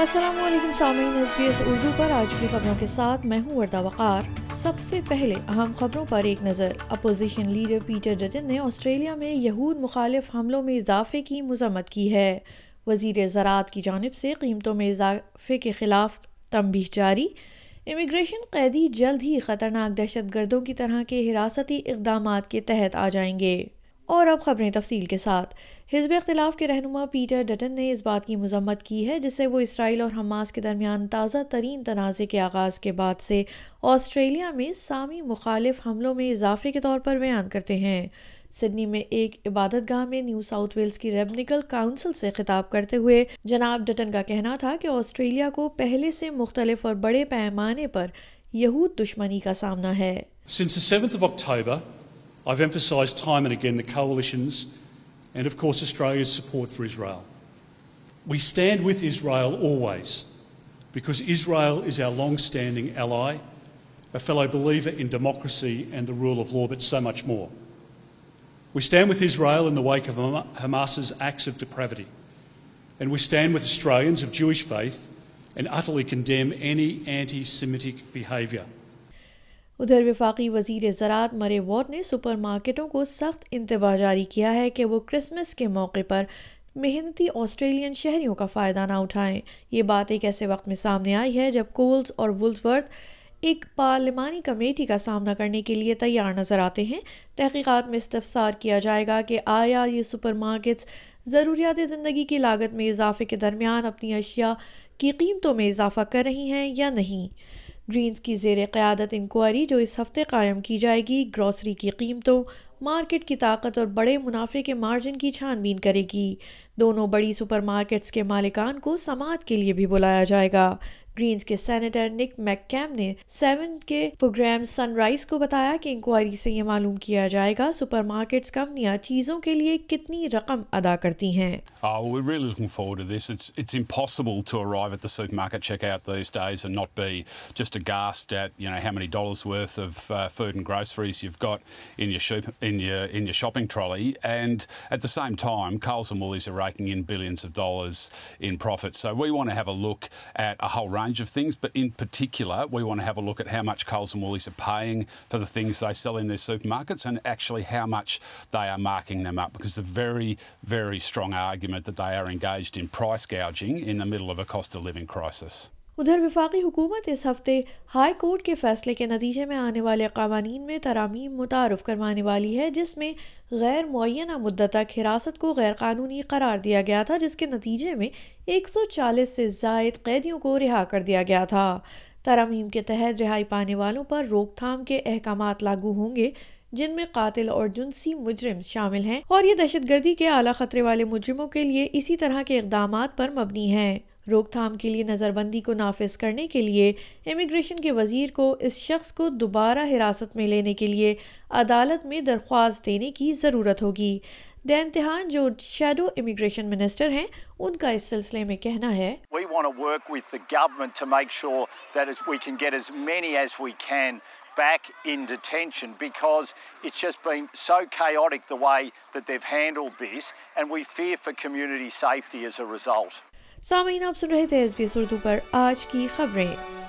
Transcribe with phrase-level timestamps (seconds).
[0.00, 3.56] السلام علیکم سامعین ایس بی ایس اردو پر آج کی خبروں کے ساتھ میں ہوں
[3.56, 8.58] وردہ وقار سب سے پہلے اہم خبروں پر ایک نظر اپوزیشن لیڈر پیٹر ڈٹن نے
[8.58, 12.38] آسٹریلیا میں یہود مخالف حملوں میں اضافے کی مذمت کی ہے
[12.86, 16.18] وزیر زراعت کی جانب سے قیمتوں میں اضافے کے خلاف
[16.52, 17.26] تمبی جاری
[17.92, 23.08] امیگریشن قیدی جلد ہی خطرناک دہشت گردوں کی طرح کے حراستی اقدامات کے تحت آ
[23.18, 23.58] جائیں گے
[24.14, 25.54] اور اب خبریں تفصیل کے ساتھ
[25.92, 29.46] حزب اختلاف کے رہنما پیٹر ڈٹن نے اس بات کی مذمت کی ہے جس سے
[29.46, 33.42] وہ اسرائیل اور حماس کے درمیان تازہ ترین تنازع کے آغاز کے بعد سے
[33.92, 38.06] آسٹریلیا میں سامی مخالف حملوں میں اضافے کے طور پر بیان کرتے ہیں
[38.60, 42.96] سڈنی میں ایک عبادت گاہ میں نیو ساؤتھ ویلز کی ریبنیکل کاؤنسل سے خطاب کرتے
[42.96, 47.86] ہوئے جناب ڈٹن کا کہنا تھا کہ آسٹریلیا کو پہلے سے مختلف اور بڑے پیمانے
[47.94, 48.06] پر
[48.62, 50.16] یہود دشمنی کا سامنا ہے
[50.52, 51.74] Since the 7th of October,
[52.46, 54.66] I've emphasised time and again the coalition's
[55.34, 57.24] and, of course, Australia's support for Israel.
[58.26, 60.30] We stand with Israel always
[60.92, 63.38] because Israel is our long-standing ally,
[64.12, 67.48] a fellow believer in democracy and the rule of law, but so much more.
[68.74, 72.08] We stand with Israel in the wake of Hamas's acts of depravity,
[73.00, 75.08] and we stand with Australians of Jewish faith
[75.56, 78.66] and utterly condemn any anti-Semitic behaviour.
[79.80, 84.68] ادھر وفاقی وزیر زراعت مرے ward نے super مارکیٹوں کو سخت انتباہ جاری کیا ہے
[84.70, 86.24] کہ وہ کرسمس کے موقع پر
[86.82, 89.40] محنتی آسٹریلین شہریوں کا فائدہ نہ اٹھائیں
[89.70, 92.90] یہ بات ایک ایسے وقت میں سامنے آئی ہے جب کولز اور ولزورت
[93.50, 97.00] ایک پارلیمانی کمیٹی کا سامنا کرنے کے لیے تیار نظر آتے ہیں
[97.36, 100.86] تحقیقات میں استفسار کیا جائے گا کہ آیا یہ سپر مارکیٹس
[101.30, 104.52] ضروریات زندگی کی لاگت میں اضافے کے درمیان اپنی اشیاء
[104.98, 107.34] کی قیمتوں میں اضافہ کر رہی ہیں یا نہیں
[107.90, 112.42] گرینز کی زیر قیادت انکوائری جو اس ہفتے قائم کی جائے گی گروسری کی قیمتوں
[112.84, 116.34] مارکیٹ کی طاقت اور بڑے منافع کے مارجن کی چھان بین کرے گی
[116.80, 120.74] دونوں بڑی سپر مارکیٹس کے مالکان کو سماعت کے لیے بھی بلایا جائے گا
[121.18, 125.88] گرینز کے سینیٹر نک میک کیم نے سیون کے پروگرام سن رائز کو بتایا کہ
[125.92, 130.62] انکوائری سے یہ معلوم کیا جائے گا سپر مارکیٹس کمپنیاں چیزوں کے لیے کتنی رقم
[130.78, 132.20] ادا کرتی ہیں Oh,
[143.36, 144.06] shopping trolley.
[144.32, 144.64] And
[144.96, 148.02] at the same time, Coles and Woolies are raking in billions of dollars
[148.48, 148.94] in profit.
[149.00, 150.08] So we want to have a look
[150.48, 153.84] at a whole range ٹکا وے ون بہ لے مچ
[154.16, 154.62] موسم
[155.28, 156.84] تھنگس آج چلیں
[159.08, 160.34] گے ویری
[160.72, 162.78] ویری اسٹرانگ آئی آرگیٹ
[166.02, 167.60] ادھر وفاقی حکومت اس ہفتے
[167.94, 172.58] ہائی کورٹ کے فیصلے کے نتیجے میں آنے والے قوانین میں ترامیم متعارف کروانے والی
[172.58, 173.12] ہے جس میں
[173.60, 177.94] غیر معینہ مدت تک حراست کو غیر قانونی قرار دیا گیا تھا جس کے نتیجے
[178.00, 178.08] میں
[178.54, 181.64] ایک سو چالیس سے زائد قیدیوں کو رہا کر دیا گیا تھا
[182.24, 186.30] ترامیم کے تحت رہائی پانے والوں پر روک تھام کے احکامات لاگو ہوں گے
[186.80, 190.82] جن میں قاتل اور جنسی مجرم شامل ہیں اور یہ دہشت گردی کے اعلیٰ خطرے
[190.90, 193.98] والے مجرموں کے لیے اسی طرح کے اقدامات پر مبنی ہیں
[194.30, 196.44] روک تھام کے کے کے لیے لیے نظر بندی کو کو کو نافذ کرنے
[197.32, 198.28] امیگریشن وزیر
[198.64, 201.14] اس شخص دوبارہ حراست میں میں میں لینے کے لیے
[201.60, 204.18] عدالت درخواست دینے کی ضرورت ہوگی
[205.30, 207.26] جو شیڈو امیگریشن منسٹر ہیں
[207.58, 209.14] ان کا اس سلسلے کہنا ہے
[222.72, 223.22] result.
[223.68, 226.81] سامعین آپ سن رہے تھے ایس اردو پر آج کی خبریں